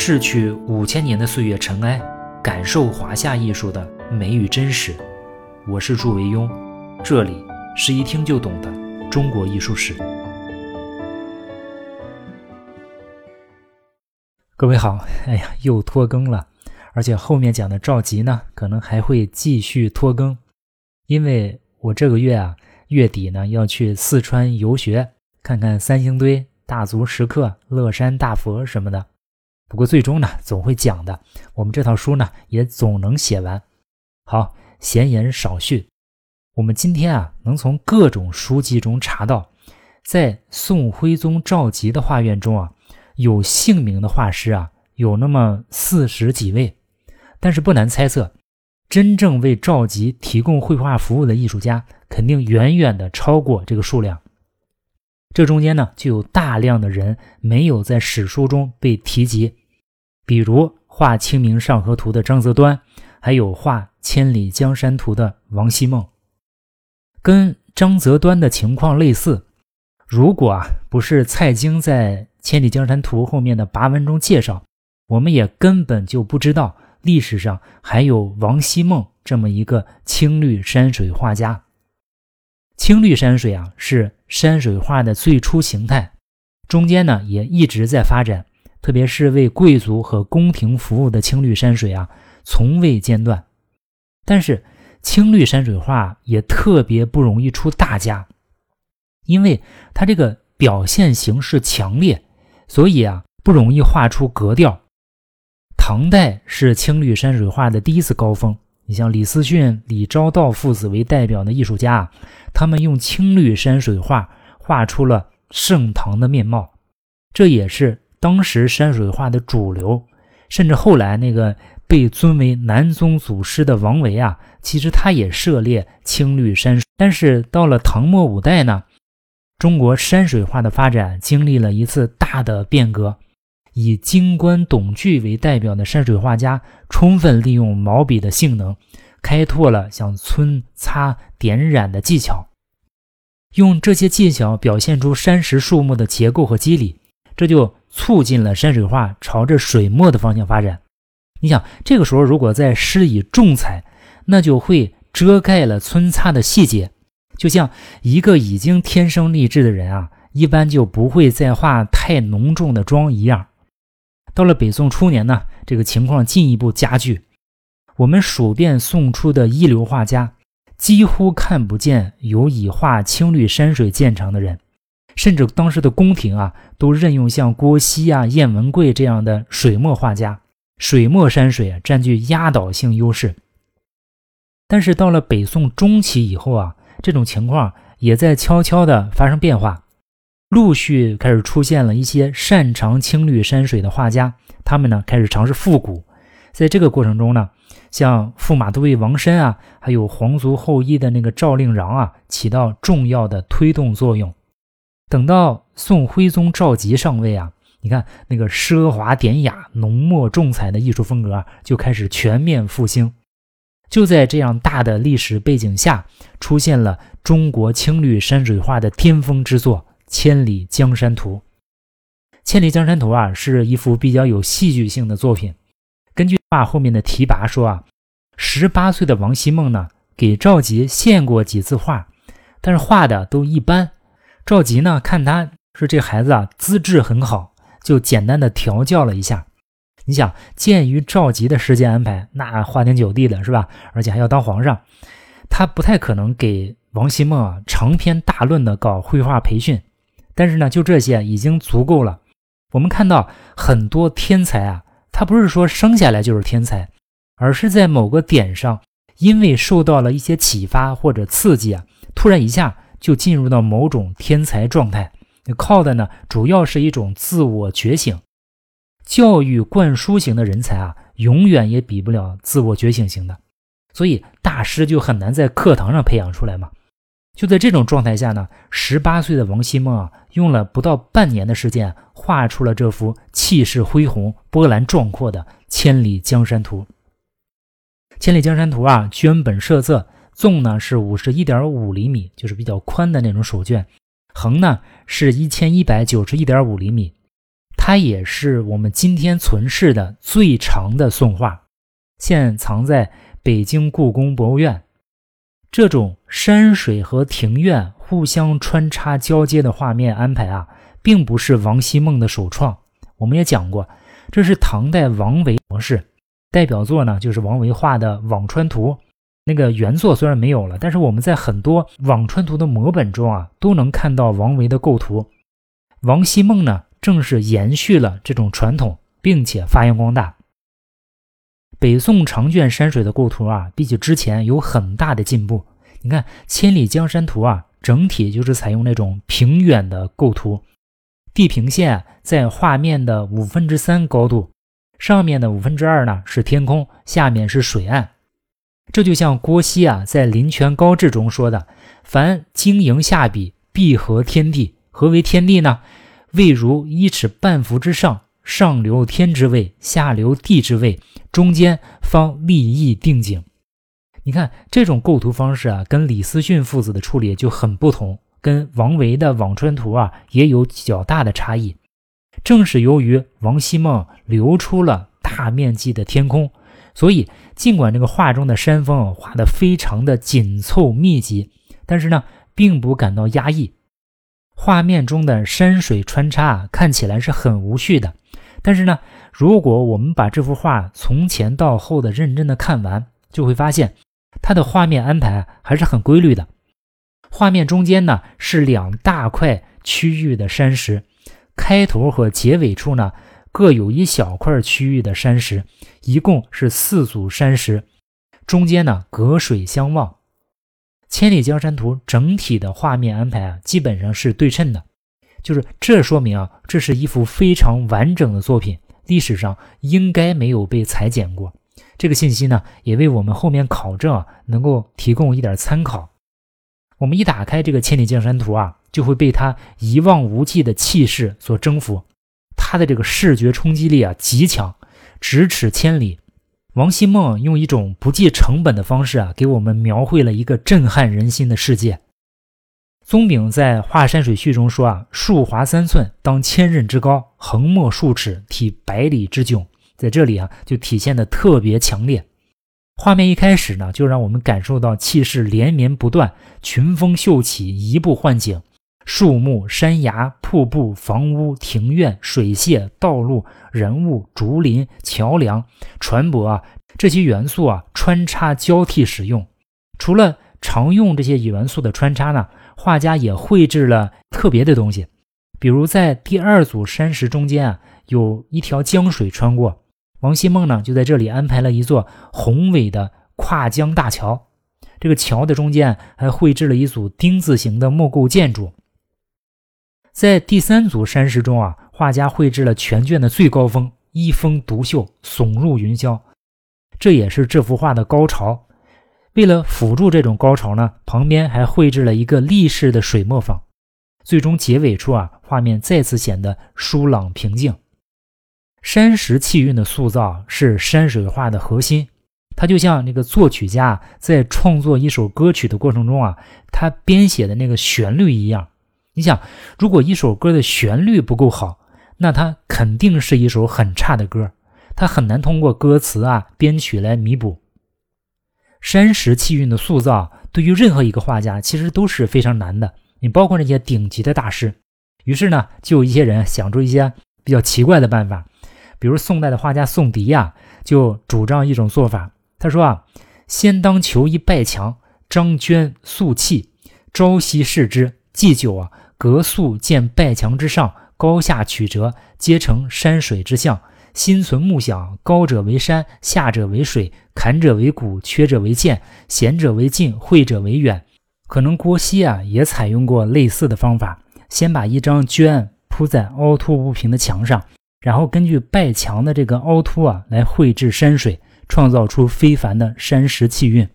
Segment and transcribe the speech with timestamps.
[0.00, 2.00] 逝去五千年的岁月尘埃，
[2.40, 4.94] 感受华夏艺术的美与真实。
[5.66, 6.48] 我是祝维庸，
[7.02, 7.44] 这里
[7.76, 8.72] 是一听就懂的
[9.10, 9.96] 中国艺术史。
[14.56, 16.46] 各位好，哎呀，又拖更了，
[16.92, 20.38] 而且后面讲的赵佶呢，可能还会继续拖更，
[21.08, 22.54] 因为我这个月啊
[22.86, 25.10] 月底呢要去四川游学，
[25.42, 29.04] 看看三星堆、大足石刻、乐山大佛什么的。
[29.68, 31.20] 不过最终呢，总会讲的。
[31.54, 33.62] 我们这套书呢，也总能写完。
[34.24, 35.88] 好，闲言少叙。
[36.54, 39.50] 我们今天啊，能从各种书籍中查到，
[40.04, 42.72] 在宋徽宗赵佶的画院中啊，
[43.16, 46.76] 有姓名的画师啊，有那么四十几位。
[47.38, 48.34] 但是不难猜测，
[48.88, 54.20] 真正为赵佶提供绘画服务的艺术家，肯定远远的超过这个数量。
[55.34, 59.57] 这中间呢，就有大量的人没有在史书中被提及，
[60.28, 62.78] 比如画《清明上河图》的张择端，
[63.18, 66.06] 还有画《千里江山图》的王希孟。
[67.22, 69.46] 跟张择端的情况类似，
[70.06, 74.62] 如果啊不是蔡京在《千里江山图》后面的跋文中介绍，
[75.06, 81.64] 我们也根本就不知道历史上还有王希孟这么一个青绿山水画家。
[82.76, 86.12] 青绿山水啊，是山水画的最初形态，
[86.68, 88.44] 中间呢也一直在发展，
[88.80, 92.08] 特别是为贵族和宫廷服务的青绿山水啊，
[92.44, 93.44] 从未间断。
[94.24, 94.64] 但是
[95.02, 98.28] 青绿山水画也特别不容易出大家，
[99.24, 99.62] 因为
[99.94, 102.22] 它这个表现形式强烈，
[102.66, 104.80] 所以啊不容易画出格调。
[105.76, 108.56] 唐代是青绿山水画的第一次高峰。
[108.84, 112.10] 你像李思训、李昭道父子为代表的艺术家，
[112.54, 116.72] 他们用青绿山水画画出了盛唐的面貌，
[117.34, 120.04] 这也是当时山水画的主流。
[120.48, 121.54] 甚至后来那个
[121.86, 126.84] 被尊为南宗祖师的王维啊，其实他也涉猎青绿山水。
[126.96, 128.84] 但是到了唐末五代呢，
[129.58, 133.18] 中国山水画的发展经历了一次大的变革。
[133.74, 138.74] 以京官董巨为代表的山水画家，充分利用毛笔的性能，
[139.22, 142.48] 开拓了像皴、擦、点染的技巧，
[143.54, 146.96] 用这些技巧表现出山石树木的结构和肌理，
[147.36, 150.80] 这就促进了山水画朝着水墨的方向发展。
[151.40, 153.84] 你想，这个时候如果再施以重彩，
[154.26, 156.90] 那就会遮盖了皴擦的细节，
[157.36, 157.70] 就像
[158.02, 163.46] 一个已经天生丽质的人啊，一般就不会再画太浓重的妆一样。
[164.34, 167.22] 到了北宋初年呢，这个情况进一步加剧。
[167.96, 170.34] 我们数遍宋初的一流画家，
[170.76, 174.58] 几乎看不见有以画青绿山水见长的人，
[175.18, 180.42] 甚至当时的宫廷啊，都任用像郭熙啊、晏文贵这样的水墨画家，
[180.78, 183.34] 水墨山水占据压倒性优势。
[184.68, 189.82] 但是到了北宋中期以后啊，这种情况也在悄悄地发生变化。
[190.50, 196.04] 陆续开始出现了一些擅长青绿山水的画家，他们呢开始尝试复古。
[196.52, 197.50] 在这个过程中呢，
[197.90, 204.32] 像驸马都尉王申啊，还有皇族后裔的那个赵令禳啊，起到重要的推动作用。
[205.08, 213.14] 等到宋徽宗赵佶上位啊，你看那个奢华典雅、浓墨重彩的艺术风格，就开始全面复兴。
[213.88, 216.04] 就在这样大的历史背景下，
[216.40, 219.86] 出现了中国青绿山水画的巅峰之作。
[220.10, 221.34] 《千里江山图》，
[222.42, 225.54] 《千里江山图》啊，是一幅比较有戏剧性的作品。
[226.14, 227.84] 根据画后面的题跋说啊，
[228.36, 232.08] 十八岁的王希孟呢，给赵佶献过几次画，
[232.62, 233.90] 但是画的都一般。
[234.48, 237.52] 赵佶呢，看他说这孩子啊，资质很好，
[237.84, 239.44] 就简单的调教了一下。
[240.06, 243.68] 你想，鉴于赵佶的时间安排，那花天酒地的是吧？
[243.92, 244.80] 而且还要当皇上，
[245.50, 249.82] 他不太可能给王希孟啊长篇大论的搞绘画培训。
[250.34, 252.20] 但是呢，就这些已经足够了。
[252.72, 254.82] 我们看到很多天才啊，
[255.12, 256.88] 他不是说生下来就是天才，
[257.36, 258.80] 而是在某个点上，
[259.18, 261.84] 因为受到了一些启发或者刺激啊，
[262.14, 265.12] 突然一下就进入到某种天才状态。
[265.56, 268.20] 靠的呢，主要是一种自我觉醒。
[269.04, 273.38] 教育灌输型的人才啊，永远也比不了自我觉醒型的，
[273.94, 276.70] 所以大师就很难在课堂上培养出来嘛。
[277.34, 286.80] 就在这种状态下呢，十八岁的王希孟啊，用了不到半年的时间，画出了这幅气势恢宏、波澜壮阔的《千里江山图》。
[288.20, 293.84] 《千里江山图》啊，绢本设色，纵呢是五十一点五厘米，就是比较宽的那种手绢，
[294.32, 297.12] 横呢是一千一百九十一点五厘米。
[297.76, 301.62] 它也是我们今天存世的最长的宋画，
[302.18, 303.10] 现藏在
[303.42, 304.84] 北京故宫博物院。
[305.72, 310.68] 这种山水和庭院互相穿插交接的画面安排啊，
[311.02, 312.78] 并不是王希孟的首创。
[313.16, 313.88] 我们也讲过，
[314.30, 316.04] 这是唐代王维模式，
[316.52, 318.90] 代表作呢就是王维画的《辋川图》。
[319.48, 325.30] 那个原作虽然没有了，但是我们在很多《辋川图》的摹本中啊，都能看到王维的构图。
[326.02, 330.36] 王希孟呢，正是延续了这种传统，并且发扬光大。
[331.78, 335.64] 北宋长卷山水的构图啊，比起之前有很大的进步。
[336.02, 340.60] 你看《千里江山图》啊，整体就是采用那种平远的构图，
[341.32, 344.50] 地平线在画面的五分之三高度，
[344.98, 348.10] 上面的五分之二呢是天空，下面是水岸。
[348.92, 351.66] 这就像郭熙啊在《临泉高致》中说的
[352.02, 354.74] ：“凡经营下笔，必合天地。
[354.90, 355.80] 何为天地呢？
[356.32, 360.98] 位如一尺半幅之上，上留天之位，下留地之位，
[361.30, 363.44] 中间方立意定景。”
[364.24, 371.76] 你看这种构图方式啊，跟李思训父子的处理就很不同，跟王维的《辋川图》啊也有较大的差异。
[372.44, 376.50] 正是由于王希孟留出了大面积的天空。
[376.98, 381.52] 所以，尽管这个画中的山峰画得非常的紧凑密集，
[381.86, 382.24] 但是呢，
[382.56, 383.74] 并不感到压抑。
[384.56, 388.14] 画面中的山水穿插看起来是很无序的，
[388.62, 388.98] 但是呢，
[389.32, 393.94] 如果我们把这幅画从前到后的认真的看完，就会发现
[394.42, 396.48] 它的画面安排还是很规律的。
[397.30, 401.04] 画面中间呢是两大块区域的山石，
[401.54, 403.12] 开头和结尾处呢。
[403.52, 405.64] 各有一小块区域的山石，
[406.02, 407.84] 一共是四组山石，
[408.46, 410.16] 中间呢隔水相望。
[411.08, 414.84] 千里江山图整体的画面安排啊，基本上是对称的，
[415.42, 421.54] 就是这说明啊，这是一幅非常完整的作品，历史上应该没有被裁剪过。
[421.96, 426.10] 这个信息呢，也为我们后面考证啊能够提供一点参考。
[426.98, 432.04] 我们一打开这个千里江山图啊，就会被它一望无际的气势所征服。
[432.58, 434.74] 他的这个视觉冲击力啊极强，
[435.20, 436.18] 咫尺千里。
[436.74, 442.00] 王希孟用一种不计成本的方式啊，给我们描绘了一个震撼人心的世界。
[443.04, 449.64] 宗炳在《画山水序》中说啊：“树华三寸，当千仞之高；横墨数尺，体百里之迥。”
[449.96, 452.26] 在这里啊，就体现的特别强烈。
[452.96, 458.60] 画面一开始呢，就让我们感受到气势连绵不断，群峰秀起，移步换景。
[459.08, 465.64] 树木、山崖、瀑布、房屋、庭院、水榭、道路、人物、竹林、桥梁、
[465.98, 466.62] 船舶啊，
[466.98, 469.46] 这些元素啊穿插交替使用。
[469.98, 475.06] 除了常用这些元素的穿插呢，画家也绘制了特别的东西。
[475.58, 479.84] 比如在第二组山石中间啊，有一条江水穿过。
[480.20, 484.48] 王希孟呢就在这里安排了一座宏伟的跨江大桥。
[485.00, 488.74] 这个桥的中间还绘制了一组丁字形的木构建筑。
[490.18, 496.18] 在第三组山石中啊，画家绘制了全卷的最高峰，一峰独秀，耸入云霄，
[496.98, 498.66] 这也是这幅画的高潮。
[499.34, 503.62] 为了辅助这种高潮呢，旁边还绘制了一个立式的水墨坊。
[504.24, 507.76] 最终结尾处啊，画面再次显得疏朗平静。
[508.82, 512.08] 山石气韵的塑造是山水画的核心，
[512.56, 516.36] 它就像那个作曲家在创作一首歌曲的过程中啊，
[516.72, 518.66] 他编写的那个旋律一样。
[519.18, 519.40] 你想，
[519.80, 521.80] 如果一首歌的旋律不够好，
[522.18, 524.52] 那它肯定是一首很差的歌，
[524.94, 527.60] 它很难通过歌词啊编曲来弥补。
[528.80, 532.94] 山石气韵的塑造，对于任何一个画家其实都是非常难的。
[533.18, 534.72] 你包括那些顶级的大师，
[535.24, 538.46] 于是呢，就有一些人想出一些比较奇怪的办法，
[539.00, 542.30] 比如宋代的画家宋迪呀，就主张一种做法。
[542.60, 543.04] 他说啊，
[543.48, 544.98] 先当求一拜墙，
[545.28, 546.70] 张娟素气，
[547.12, 548.92] 朝夕视之，祭酒啊。
[549.18, 553.80] 格宿见拜墙之上，高下曲折，皆成山水之象。
[554.14, 561.04] 心存目想，高者为山，下者为水，坎者为谷，缺者为涧，险者为近，会者为远。
[561.48, 567.60] 可能郭熙啊也采用过类似的方法，先把一张绢铺在凹凸不平的墙上，
[568.00, 573.88] 然后根据拜墙的这个凹凸啊来绘制山水，创造出非凡的山石气韵。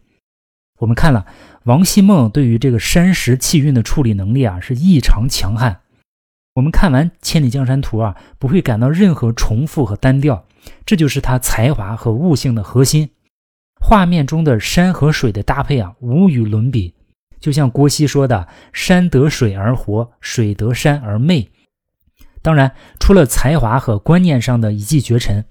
[0.80, 1.26] 我们看了。
[1.66, 5.80] 王希孟对于这个山石气韵的处理能力啊是异常强悍。
[6.56, 10.46] 我们看完《千里江山图》啊，不会感到任何重复和单调，
[10.86, 13.10] 这就是他才华和悟性的核心。
[13.80, 16.94] 画面中的山和水的搭配啊，无与伦比。
[17.40, 21.50] 就像郭熙说的：“山得水而活，水得山而媚。”
[22.42, 25.46] 当然，除了才华和观念上的一骑绝尘，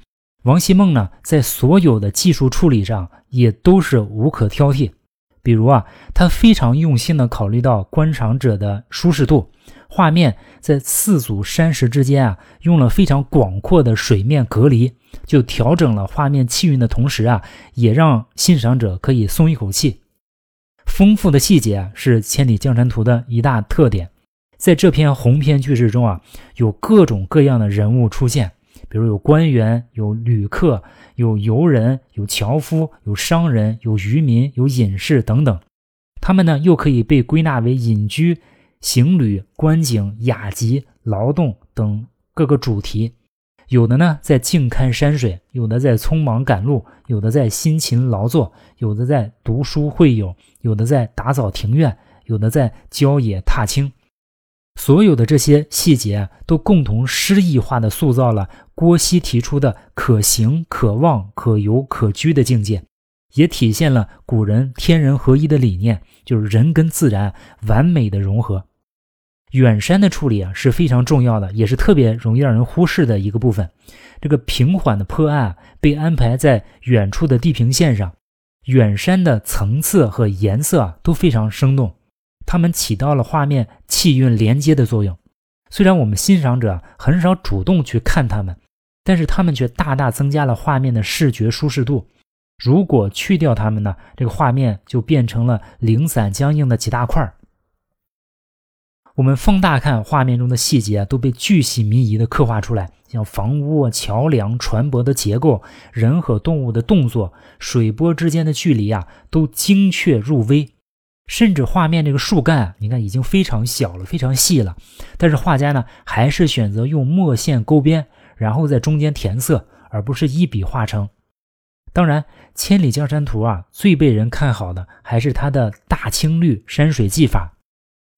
[0.44, 4.92] 王希孟呢，在所有的技术处理上也都是无可挑剔。
[5.42, 5.84] 比如啊，
[6.14, 9.50] 他非常用心的考虑到观赏者的舒适度，
[9.88, 14.92] 画面在四组山石之间啊，用了非常广阔的水面隔离，
[15.26, 17.42] 就调整了画面气韵的同时啊，
[17.74, 20.00] 也让欣赏者可以松一口气。
[20.86, 24.10] 丰富的细节啊，是《千里江山图》的一大特点。
[24.56, 26.20] 在这篇鸿篇巨制中啊，
[26.56, 28.52] 有各种各样的人物出现，
[28.92, 30.82] 比如有官员、有旅客、
[31.14, 35.58] 有游人、有樵夫、有商人、有渔民、有隐士等等。
[36.20, 38.42] 他们呢，又可以被归纳为隐居、
[38.82, 43.14] 行旅、观景、雅集、劳动等各个主题。
[43.68, 51.90] 有的呢，在静看山水；有的在匆忙赶路；有的在辛勤劳作；有的在读书会友；有的在打扫庭院；
[52.26, 53.90] 有的在郊野踏青。
[54.74, 62.82] 所有的这些细节都共同诗意化的塑造了郭熙提出的可行、可望、可游、可居的境界，
[63.34, 67.32] 也体现了古人天人合一的理念，就是人跟自然
[67.66, 68.64] 完美的融合。
[69.52, 73.70] 远山的处理啊是非常重要的，也是特别容易让人忽视的一个部分。
[74.20, 78.12] 这个平缓的坡岸被安排在远处的地平线上，
[78.64, 81.94] 远山的层次和颜色啊都非常生动。
[82.46, 85.18] 它们起到了画面气韵连接的作用。
[85.70, 88.56] 虽然我们欣赏者很少主动去看它们，
[89.04, 92.08] 但是它们却大大增加了画面的视觉舒适度。
[92.62, 97.34] 如果去掉它们呢，这个画面就变成了零散僵硬的几大块儿。
[99.16, 110.70] 我们放大看画面中的细节，都被巨细靡遗地刻画出来，像房屋、桥梁、船舶的结构、人和动物的动作、水波之间的距离啊，都精确入微。
[111.32, 114.76] 甚至画面这个树干，你看已经非常小了，非常细了。
[115.16, 118.04] 但是画家呢，还是选择用墨线勾边，
[118.36, 121.08] 然后在中间填色，而不是一笔画成。
[121.90, 122.20] 当然，
[122.54, 127.54] 《千里江山图》啊，最被人看好的还是它的大青绿山水技法。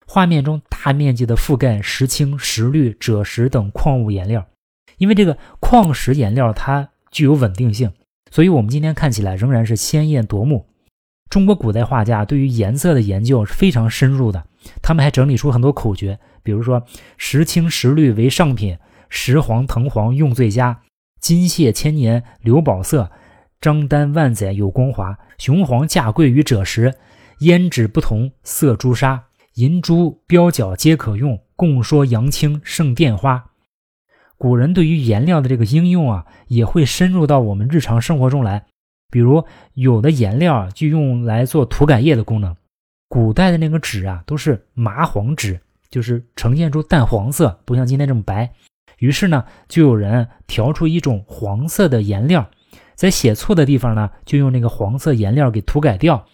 [0.09, 4.45] 画面中大面积的覆盖石青、石绿、赭石等矿物颜料，
[4.99, 7.93] 因为这个矿石颜料它具有稳定性，
[8.33, 10.67] 所以我们今天看起来仍然是鲜艳夺目。
[11.31, 14.47] 中国古代画家对于颜色的研究是非常深入的，
[14.83, 16.85] 他们还整理出很多口诀，比如说
[17.17, 18.79] 石青石绿为上品，
[19.09, 20.83] 石黄藤黄用最佳，
[21.21, 23.11] 金屑千年留宝色，
[23.61, 26.95] 张丹万载有光华，雄黄价贵于赭石，
[27.41, 33.47] 胭脂不同色朱砂，银珠标角皆可用，共说阳青胜钿花。
[34.37, 38.67] 古人对于颜料的这个应用啊，也会深入到我们日常生活中来。
[39.15, 39.45] 比如
[39.75, 42.57] 有的颜料，就用来做涂改液的功能。
[43.09, 48.51] 古代的那个纸啊，都是麻黄纸，就是呈现出淡黄色，不像今天这么白。
[48.99, 52.51] 于是呢，就有人调出一种黄色的颜料，
[52.97, 56.27] 在写错的地方呢，就用那个黄色颜料给涂改掉。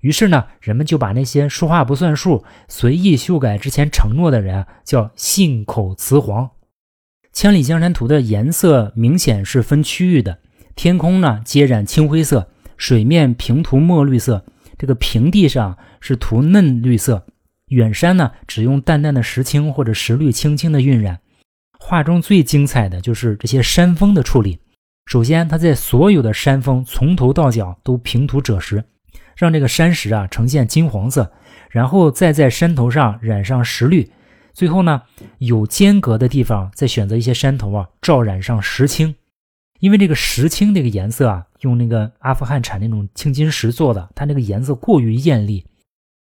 [0.00, 6.46] 于是呢，人们就把那些说话不算数、随意修改之前承诺的人叫信口雌黄。
[7.32, 10.40] 《千里江山图》的颜色明显是分区域的。
[10.76, 14.44] 天空呢，接染青灰色；水面平涂墨绿色；
[14.76, 17.24] 这个平地上是涂嫩绿色；
[17.68, 21.20] 远山呢，只用淡淡的石青或者石绿，轻轻的晕染。
[21.78, 24.58] 画中最精彩的就是这些山峰的处理。
[25.06, 28.84] 首先，他在所有的山峰从头到脚都平涂赭石，
[29.36, 31.30] 让这个山石啊呈现金黄色，
[31.70, 34.10] 然后再在山头上染上石绿，
[34.54, 35.02] 最后呢，
[35.38, 39.14] 有间隔的地方再选择一些山头啊照染上石青。
[39.84, 45.66] 因为这个石青这个颜色啊，用那个阿富汗产那种青金石做的，它那个颜色过于艳丽，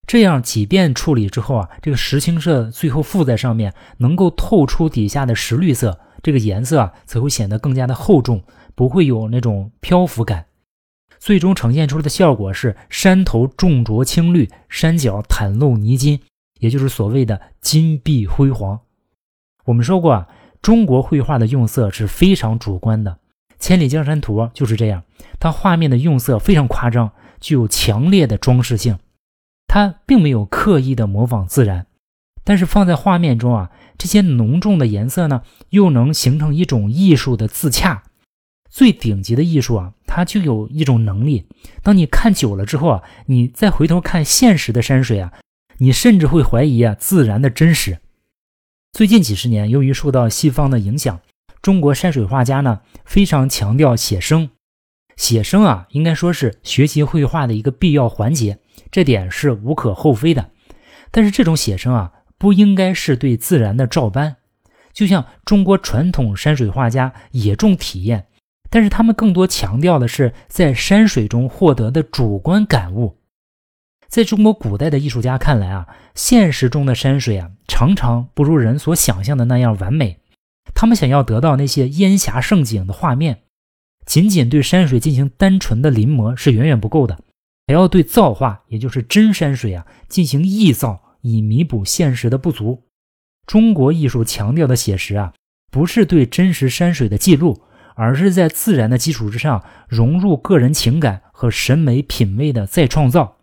[0.07, 10.47] 这样几遍处理之后啊，这个石青色最后附在上面，能够透出底下的石绿色，这个颜色啊才会显得更加的厚重，不会有那种漂浮感。
[11.19, 16.19] 最终呈现出来的效果是山头重着青绿，山脚袒露泥金，
[16.59, 18.79] 也就是所谓的金碧辉煌。
[19.65, 20.27] 我们说过啊，
[20.63, 23.11] 中国绘画的用色是非常主观的。
[23.59, 25.03] 《千里江山图》就是这样，
[25.39, 28.99] 它画面的用色非常夸张，具有强烈的装饰性。
[29.67, 31.87] 它并没有刻意的模仿自然，
[32.43, 38.03] 但是放在画面中啊，这些浓重的颜色呢，又能形成一种艺术的自洽。
[38.69, 41.47] 最顶级的艺术啊，它就有一种能力，
[41.81, 45.33] 当你看久了之后啊，你再回头看现实的山水啊，
[45.77, 47.99] 你甚至会怀疑啊自然的真实。
[48.91, 51.19] 最近几十年，由于受到西方的影响。
[51.65, 54.51] 中国山水画家呢，非常强调写生。
[55.17, 58.59] 写生啊，应该说是学习绘画的一个必要环节，
[58.91, 60.51] 这点是无可厚非的。
[61.09, 64.35] 但是这种写生啊，不应该是对自然的照搬。
[64.93, 68.27] 就像中国传统山水画家也重体验，
[68.69, 73.17] 但是他们更多强调的是在山水中获得的主观感悟。
[74.07, 80.19] 在中国古代的艺术家看来啊，现实中的山水啊，常常不如人所想象的那样完美。
[80.75, 83.43] 他们想要得到那些烟霞胜景的画面，
[84.05, 87.17] 仅仅对山水进行单纯的临摹是远远不够的，
[87.65, 92.83] 还要对造化，也就是真山水啊，进行臆造，以弥补现实的不足。
[93.47, 95.33] 中国艺术强调的写实啊，
[95.71, 97.61] 不是对真实山水的记录，
[97.95, 103.37] 而是在自然的基础之上融入个人情感和审美品味的再创造。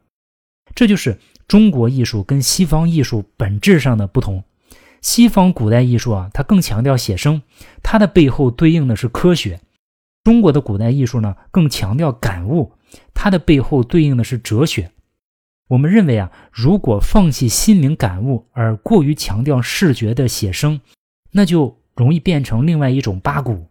[0.74, 4.44] 这就是中国艺术跟西方艺术本质上的不同。
[5.02, 7.42] 西方古代艺术啊，它更强调写生，
[7.82, 9.58] 它的背后对应的是科学；
[10.22, 12.72] 中国的古代艺术呢，更强调感悟，
[13.12, 14.92] 它的背后对应的是哲学。
[15.68, 20.80] 我们认为啊，如果放弃心灵感悟而过于强调视觉的写生，
[21.32, 23.52] 那就容易变成另外一种八股。《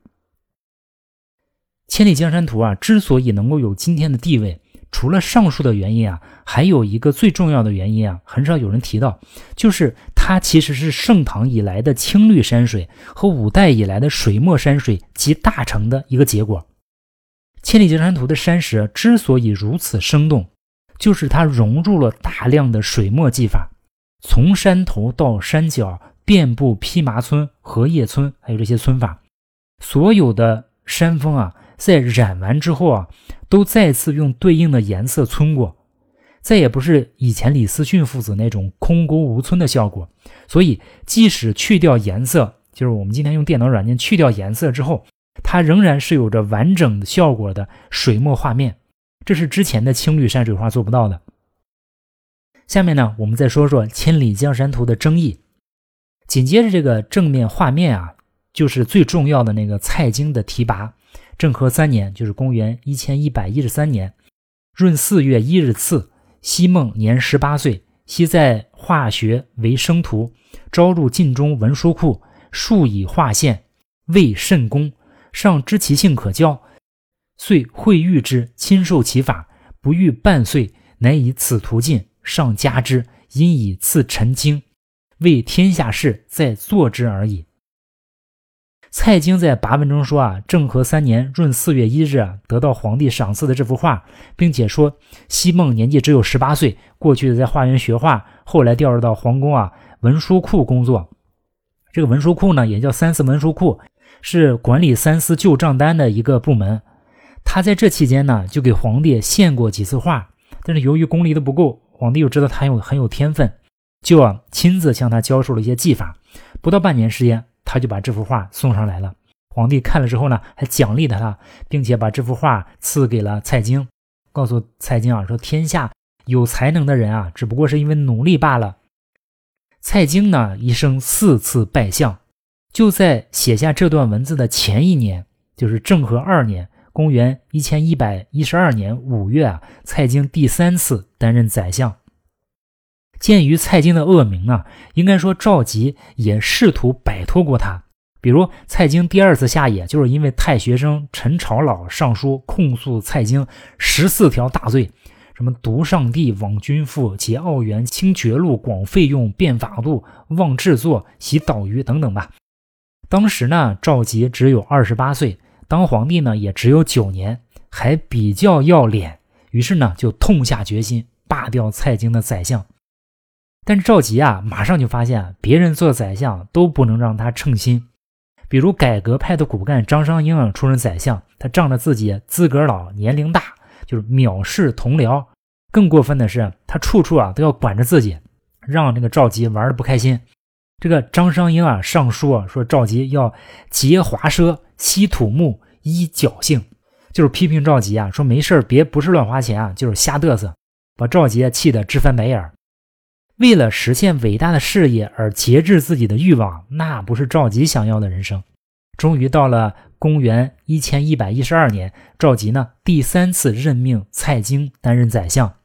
[1.88, 4.60] 千里江山图》啊，之所以能够有今天的地位。
[4.94, 9.22] 除了上述的原因啊，还有一个最重要的原因啊，很少有人提到，
[9.56, 9.96] 就是
[10.32, 16.62] 它其实是盛唐以来的青绿山水和五代以来的水墨山水集大成的一个结果。
[17.62, 20.50] 《千里江山图》的山石之所以如此生动，
[20.98, 23.72] 就是它融入了大量的水墨技法，
[24.22, 29.20] 从山头到山脚，遍布披麻村、荷叶村，还有这些村法，
[29.84, 31.54] 所有的山峰啊。
[31.76, 33.10] 在染完之后啊，
[33.50, 35.76] 都再次用对应的颜色皴过，
[36.42, 40.10] 再也不是以前李思训父子那种空谷无皴的效果。
[40.48, 45.06] 所以，即使去掉颜色，就是我们今天用电脑软件去掉颜色之后，
[45.44, 48.78] 它仍然是有着完整的效果的水墨画面。
[49.24, 51.22] 这是之前的青绿山水画做不到的。
[52.68, 55.42] 下面呢，我们再说说《千里江山图》的争议。
[56.28, 58.16] 紧接着这个正面画面啊，
[58.54, 60.92] 就是最重要的那个蔡京的题跋。
[61.38, 64.14] 政和三年，就是公元一千一百一十三年，
[64.76, 70.34] 闰四月一日次，西孟年十八岁，昔在化学为生徒，
[70.72, 73.66] 招入晋中文书库，数以画线，
[74.08, 74.92] 未甚功，
[75.32, 76.62] 尚知其性可教，
[77.38, 79.48] 遂会谕之，亲授其法，
[79.80, 84.64] 不逾半岁，乃以此图进，上加之，因以赐陈经，
[85.20, 87.46] 为天下事，在作之而已。
[88.94, 94.04] 蔡京在跋文中说啊，政和三年闰四月一日啊，得到皇帝赏赐的这幅画，
[94.36, 94.98] 并且说
[95.30, 101.10] 西孟年纪只有十八岁，过去在画园学画，后来调入到皇宫啊文书库工作。
[101.94, 103.80] 这个文书库呢，也叫三司文书库，
[104.22, 106.82] 是管理三司旧账单的一个部门。
[107.46, 110.32] 他在这期间呢，就给皇帝献过几次画，
[110.64, 113.54] 但是由于功力的不够，皇帝又知道他有很有天分，
[114.02, 116.18] 就啊亲自向他教授了一些技法。
[116.60, 117.46] 不到半年时间。
[117.64, 119.14] 他就把这幅画送上来了。
[119.54, 123.88] 皇帝看了之后呢，还奖励他，并且把这幅画赐给了蔡京，
[124.32, 125.92] 告诉蔡京啊，说天下
[126.26, 128.78] 有才能的人啊，只不过是因为努力罢了。
[129.82, 132.20] 蔡京呢，一生四次拜相，
[132.72, 135.26] 就在写下这段文字的前一年，
[135.58, 141.98] 就是政和二年，公元一千一百一十二年五月啊，蔡京第三次担任宰相。
[143.22, 147.84] 鉴于蔡京的恶名呢，应该说赵佶也试图摆脱过他。
[148.20, 154.92] 比如蔡京第二次下野，就是因为太学生陈朝老上书控诉蔡京十四条大罪，
[155.36, 162.32] 什么毒上帝、枉君父、劫奥元、清绝路、广费用、变法度、妄制作、洗岛鱼等等吧。
[163.08, 169.20] 当时呢，赵佶只有二十八岁，当皇帝呢也只有九年，还比较要脸，
[169.52, 172.66] 于是呢就痛下决心罢掉蔡京的宰相。
[173.66, 177.88] 但是赵佶啊，马上就发现别人做宰相都不能让他称心。
[178.50, 183.42] 比如改革派的骨干张商英啊，出任宰相，他仗着自己资格老、年龄大，
[183.86, 185.24] 就是藐视同僚。
[185.72, 188.18] 更过分的是，他处处啊都要管着自己，
[188.60, 190.20] 让这个赵佶玩的不开心。
[190.80, 193.34] 这个张商英啊上书啊说赵佶要
[193.70, 196.62] 节华奢、吸土木、依侥幸，
[197.14, 200.54] 就是批评赵佶啊，说没事别不是乱花钱啊，就是瞎嘚瑟，
[200.98, 202.52] 把赵佶气得直翻白眼。
[203.42, 208.44] 为了实现伟大的事业而节制自己的欲望，那不是赵佶想要的人生。
[208.96, 215.56] 终于到了公元一千一百一十二年，赵佶呢第三次任命蔡京担任宰相。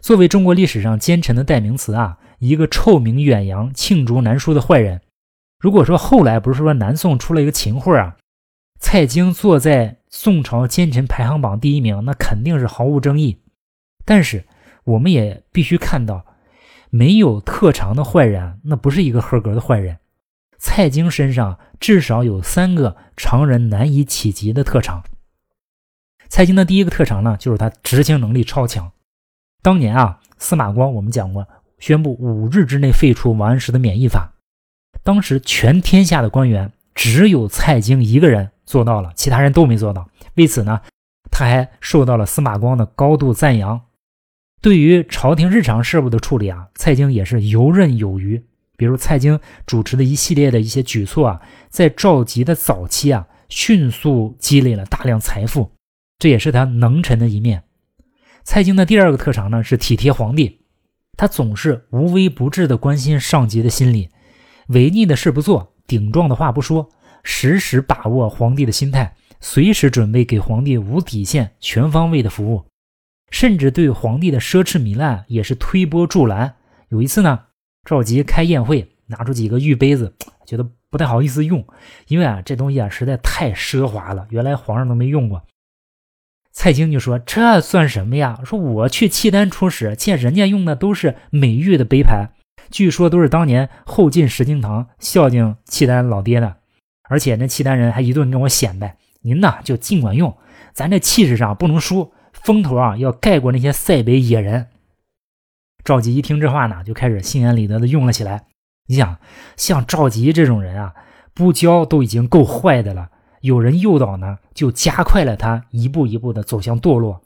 [0.00, 5.00] 作为中国历史上奸臣的代名词啊，一个臭名远扬、罄竹难书的坏人。
[5.60, 8.16] 如果说后来不是说南宋出了一个秦桧啊，
[8.80, 13.38] 蔡京坐在宋朝奸臣排行榜第一名，那肯定是毫无争议。
[14.04, 14.44] 但是
[14.82, 16.26] 我们也必须看到。
[16.90, 19.98] 没有特长的坏人，那不是一个合格的坏人。
[20.58, 25.04] 蔡京身上至少有三个常人难以企及的特长。
[26.28, 28.90] 蔡京的第一个特长呢，就是他执行能力超强。
[29.62, 31.46] 当年啊，司马光我们讲过，
[31.78, 34.32] 宣布五日之内废除王安石的免役法。
[35.04, 40.08] 当时全天下的官员只有蔡京一个人做到了，其他人都没做到。
[40.34, 40.80] 为此呢，
[41.30, 43.80] 他还受到了司马光的高度赞扬。
[44.60, 48.44] 对于朝廷日常事务的处理啊，蔡京也是游刃有余。
[48.76, 51.40] 比如蔡京主持的一系列的一些举措啊，
[51.70, 55.72] 在赵佶的早期啊，迅速积累了大量财富，
[56.18, 57.62] 这也是他能臣的一面。
[58.44, 60.60] 蔡京的第二个特长呢是体贴皇帝，
[61.16, 64.10] 他总是无微不至的关心上级的心理，
[64.68, 66.90] 违逆的事不做，顶撞的话不说，
[67.22, 72.66] 时时把握皇帝的心态，随时准备给皇帝无底线、全方位的服务，
[73.30, 76.56] 甚至对皇帝的奢侈糜烂也是推波助澜。
[76.88, 77.40] 有一次呢。
[77.88, 80.12] 赵佶开宴会，拿出几个玉杯子，
[80.44, 81.64] 觉得不太好意思用，
[82.08, 85.44] 因为啊，这东西啊实在太奢华了，原来皇上都没用过。
[86.50, 88.40] 蔡京就说：“这算什么呀？
[88.44, 92.30] 说我去契丹出使，见人家用的都是美玉的杯盘，
[92.72, 96.56] 据说都是当年后进石敬瑭孝敬契丹老爹的，
[97.08, 100.36] 而且那契丹人还一顿跟我显摆，您呐就尽管用，
[100.72, 102.12] 咱这气势上不能输，
[102.46, 104.68] 风头啊要盖过那些塞北野人。”
[105.82, 108.44] 赵佶一听这话呢，就开始心安理得的用了起来。
[108.86, 109.18] 你想，
[109.56, 110.94] 像赵佶这种人啊，
[111.34, 117.22] 不教都已经够坏的了，有人诱导呢，就加快了他一步一步的走向堕落。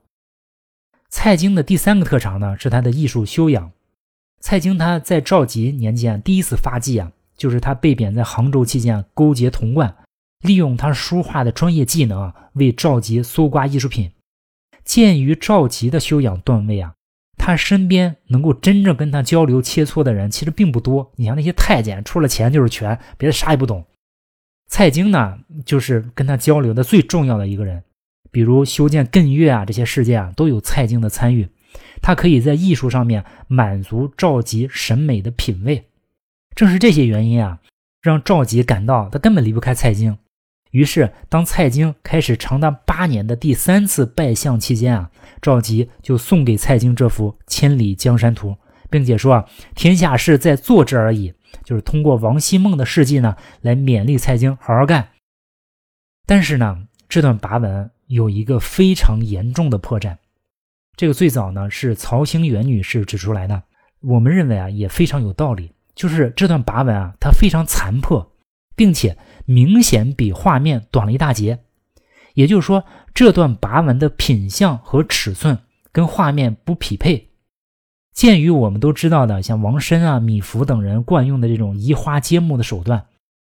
[1.11, 3.73] 蔡京的第三个特长呢，是他的艺术修养。
[4.41, 9.95] 蔡京他在赵佶年间第一次发迹啊，就是他被贬在杭州期间，勾结童贯，
[10.41, 14.11] 利用他书画的专业技能啊，为赵佶搜刮艺术品。
[14.91, 16.95] 鉴于赵佶的修养段位啊。
[17.39, 21.13] 他身边能够真正跟他交流切磋的人其实并不多。
[21.15, 23.87] 你像那些太监，除了钱就是权，别的啥也不懂。
[24.67, 27.85] 蔡京呢，就是跟他交流的最重要的一个人。
[28.33, 31.49] 比如修建艮岳啊，这些事件啊，都有蔡京的参与。
[32.03, 35.87] 他可以在艺术上面满足赵佶审美的品味。
[36.57, 37.61] 正是这些原因啊，
[38.03, 40.19] 让赵佶感到他根本离不开蔡京。
[40.71, 45.11] 于是，当蔡京开始长达八年的第三次拜相期间啊，
[45.43, 48.51] 赵佶就送给蔡京这幅《千里江山图》，
[48.89, 55.09] 并且说啊，天下事在做之而已，就是通过王希孟的事迹呢，来勉励蔡京好好干。
[56.25, 60.19] 但是呢，这段跋文有一个非常严重的破绽，
[60.95, 63.65] 这个最早呢是曹兴元女士指出来的，
[64.03, 68.31] 我们认为啊也非常有道理，就是这段跋文啊，它非常残破。
[68.81, 71.59] 并且明显比画面短了一大截，
[72.33, 75.59] 也就是说，这段跋文的品相和尺寸
[75.93, 77.29] 跟画面不匹配。
[78.15, 83.05] 鉴于我们都知道的，像王申啊、米芾等人惯用的这种移花接木的手段，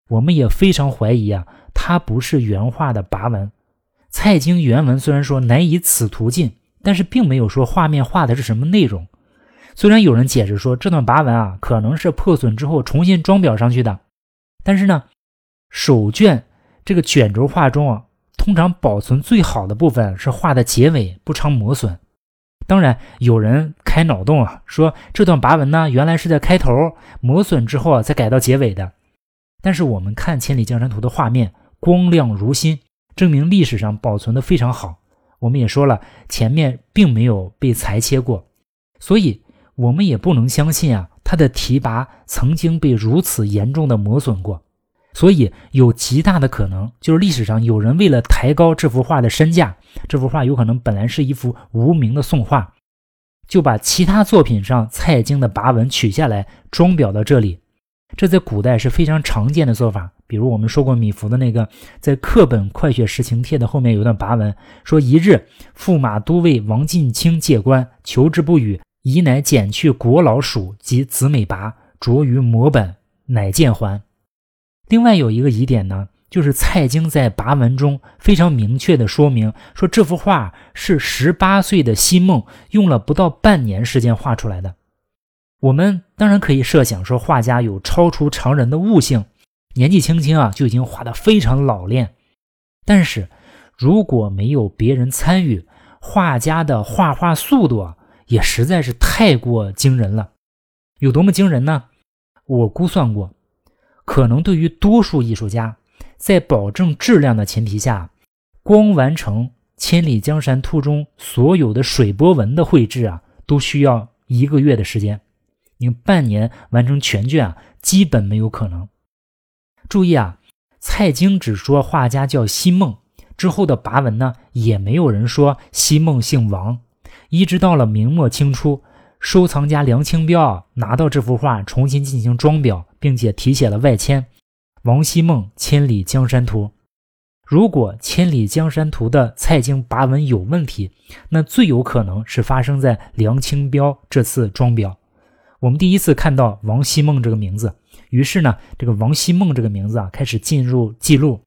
[0.09, 3.53] 我们也非常怀疑啊，它不是原画的跋文。
[4.09, 9.07] 蔡京原文虽然说乃以此图进，但是并没有说画面画的是什么内容。
[9.77, 14.01] 虽然有人解释说这段跋文啊，可能是破损之后重新装裱上去的，
[14.65, 15.05] 但是呢。
[15.71, 16.45] 手卷
[16.85, 18.05] 这个卷轴画中啊，
[18.37, 21.99] 通常保存最好的部分是画的结尾，不常磨损。
[22.67, 26.71] 当然，有人开脑洞啊，说这段跋文呢，原来是在开头
[27.21, 28.93] 磨损之后啊，再改到结尾的。
[29.63, 32.79] 但是我们看《千里江山图》的画面，光亮如新，
[33.17, 35.01] 证明历史上保存的非常好。
[35.41, 38.47] 我们也说了，前面并没有被裁切过，
[38.99, 39.43] 所以
[39.75, 44.63] 我们也不能相信啊，它的题跋曾经被如此严重的磨损过。
[45.13, 49.77] 所以有极大的可能，就是历史上有人为了抬高这幅画的身价，
[50.09, 52.75] 这幅画有可能本来是一幅无名的宋画，
[53.49, 57.59] 就把其他作品上蔡京的跋文取下来装裱到这里。
[58.17, 60.11] 这在古代是非常常见的做法。
[60.27, 61.69] 比如我们说过米芾的那个，
[61.99, 65.47] 在课本《快雪时晴帖》的后面有一段跋文，说一日
[65.77, 72.95] 驸马都尉王进卿借官，求之不语，宜乃剪去国老署及子美跋，着于摹本，
[73.27, 74.01] 乃见还。
[74.91, 84.75] 另外有一个疑点呢，就是蔡京在跋文中非常明确的说明，说这幅画是十八岁的西梦用了不到半年时间画出来的。
[85.61, 89.27] 我们当然可以设想说，画家有超出常人的悟性，
[89.75, 92.15] 年纪轻轻啊就已经画得非常老练。
[92.85, 93.29] 但是
[93.79, 95.65] 如果没有别人参与，
[96.01, 100.33] 画家的画画速度啊也实在是太过惊人了。
[100.99, 101.85] 有多么惊人呢？
[102.47, 103.33] 我估算过。
[104.11, 105.77] 可能对于多数艺术家，
[106.17, 108.11] 在保证质量的前提下，
[108.61, 109.47] 光完成
[109.77, 115.21] 《千里江山图》中所有的水波纹的绘制啊，都需要一个月的时间。
[115.77, 118.89] 你半年完成全卷啊，基本没有可能。
[119.89, 120.41] 注意啊，
[120.81, 122.97] 蔡京只说画家叫西梦，
[123.37, 126.81] 之后的跋文呢，也没有人说西梦姓王。
[127.29, 128.83] 一直到了明末清初，
[129.21, 134.27] 收藏家梁清标拿到这幅画，重新进行装裱，并且题写了外签
[134.85, 136.71] “王希孟千里江山图”。
[137.47, 140.93] 如果《千里江山图》的蔡京跋文有问题，
[141.29, 144.97] 那最有可能是发生在梁清标这次装裱。
[145.61, 147.75] 我们第一次看到王希孟这个名字，
[148.09, 151.41] 于是呢，这个王希孟这个名字啊开始进入记录。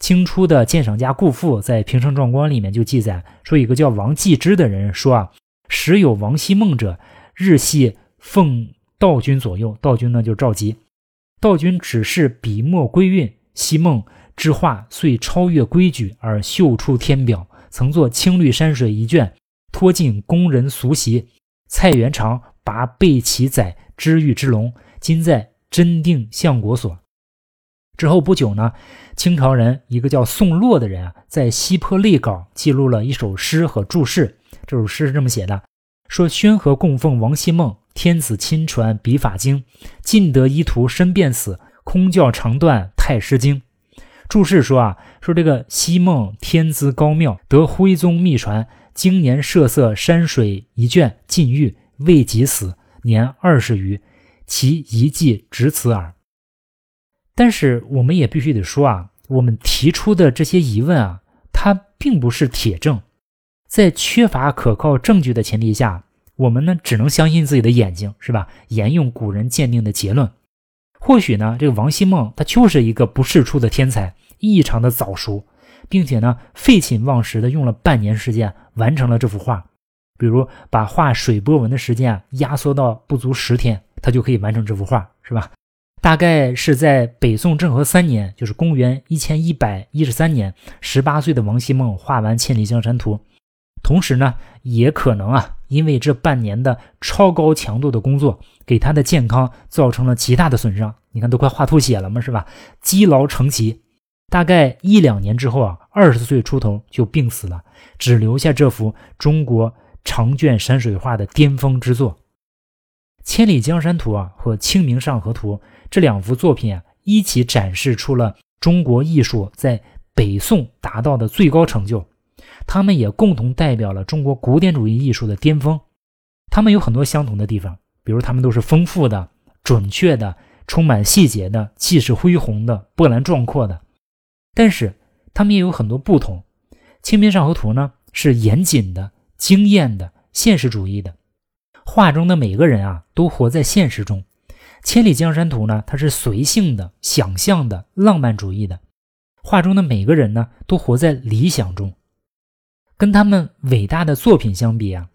[0.00, 5.30] 清初的鉴赏家顾复在《平城壮观》里面就记载说，一个叫王继之的人说啊，
[5.68, 6.98] 时有王希孟者，
[7.34, 10.76] 日系奉道君左右，道君呢就赵佶，
[11.40, 14.04] 道君只是笔墨归韵，希孟。
[14.36, 19.32] 之画遂超越规矩而秀出天表，曾作青绿山水一卷，
[19.70, 21.28] 托尽工人俗习。
[21.68, 26.98] 蔡元长拔贝奇载知玉之龙，今在真定相国所。
[27.96, 28.72] 之后不久呢，
[29.14, 34.40] 清朝人一个叫宋洛的人啊，在西坡类稿记录了一首诗和注释。
[34.66, 35.62] 这首诗是这么写的：
[36.08, 39.64] 说宣和供奉王希孟，天子亲传笔法精，
[40.02, 43.62] 尽得一图身便死，空教长断太师经。
[44.28, 54.00] 注释说啊，说这个西孟天资高妙，得徽宗秘传，经年设色山水一卷，禁欲未及死，年二十余，
[54.46, 56.14] 其遗迹只此耳。
[57.34, 61.20] 但是我们也必须得说啊，我们提出的这些疑问啊，
[61.52, 63.02] 它并不是铁证，
[63.74, 66.04] 在缺乏可靠证据的前提下，
[66.36, 68.46] 我们呢只能相信自己的眼睛，是吧？
[68.68, 70.30] 沿用古人鉴定的结论。
[71.00, 75.44] 或许呢，这个王希孟他就是一个不世出的天才，异常的早熟，
[75.88, 79.66] 并且呢废寝忘食的用了半年时间完成了这幅画。
[80.16, 85.50] 比如把画水波纹的时间啊压缩到不足十天，他就可以完成这幅画，是吧？
[86.00, 93.14] 大概是在北宋政和三年，就是公元一千一百一十三年，十八岁的王希孟画完《千里江山图》。
[93.84, 100.92] 同时呢，也可能啊，因为这半年的超高强度的工作，给他的健康造成了极大的损伤。
[101.12, 102.46] 你看，都快画吐血了嘛，是吧？
[102.80, 103.82] 积劳成疾，
[104.30, 107.62] 大概一两年之后啊，二十岁出头就病死了，
[107.98, 112.12] 只留下这幅中国长卷山水画的巅峰之作
[113.22, 115.56] 《千里江山图》啊和《清明上河图》
[115.90, 119.82] 这两幅作品啊，一起展示出了中国艺术在
[120.14, 122.06] 北宋达到的最高成就。
[122.66, 125.80] 他们也共同代表了中国古典主义艺术的巅峰。
[126.50, 129.28] 他们有很多相同的地方，比如他们都是丰富的、
[129.62, 130.36] 准确的、
[130.66, 133.80] 充满细节的、气势恢宏的、波澜壮阔的。
[134.54, 134.94] 但是，
[135.32, 136.44] 他们也有很多不同。
[137.02, 141.16] 《清明上河图》呢是严谨的、惊艳的、现实主义的，
[141.84, 144.24] 画中的每个人啊都活在现实中。
[144.84, 148.80] 《千里江山图》呢，它是随性的、想象的、浪漫主义的，
[149.42, 151.94] 画中的每个人呢都活在理想中。
[153.04, 155.06] 跟他们伟大的作品相比啊，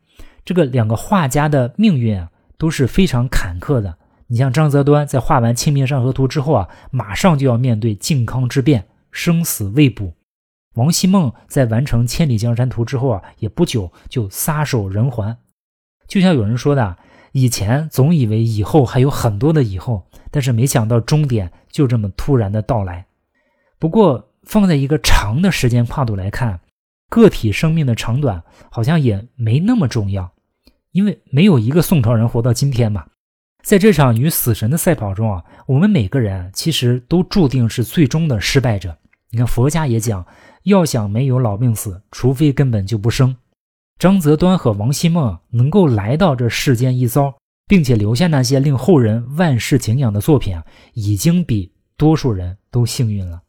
[0.45, 3.97] 这个两个画家的命运啊都是非常坎坷的。
[4.27, 10.13] 你像张择端在画完《清明上河图》之后啊，马上就要面对靖康之变，生死未卜；
[10.75, 15.35] 王希孟在完成《千里江山图》之后啊，也不久就撒手人寰。
[16.07, 16.95] 就像有人说的，
[17.31, 23.07] 以前总以为以后还有很多的以后，但是没想到终点就这么突然的到来。
[23.79, 26.59] 不过放在一个长的时间跨度来看。
[27.09, 30.31] 个体生命的长短好像也没那么重要，
[30.91, 33.05] 因为没有一个宋朝人活到今天嘛。
[33.61, 38.97] 在这场与死神的赛跑中啊，我们每个人其实都注定是最终的失败者。
[39.31, 40.25] 你看佛家也讲，
[40.63, 43.35] 要想没有老病死，除非根本就不生。
[43.99, 47.35] 张择端和王希孟能够来到这世间一遭，
[47.67, 50.59] 并且留下那些令后人万世敬仰的作品，
[50.93, 53.41] 已经比多数人都幸运了。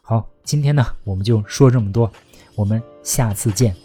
[0.00, 2.10] 好，今天呢，我们就说这么多。
[2.54, 3.83] 我们下次见。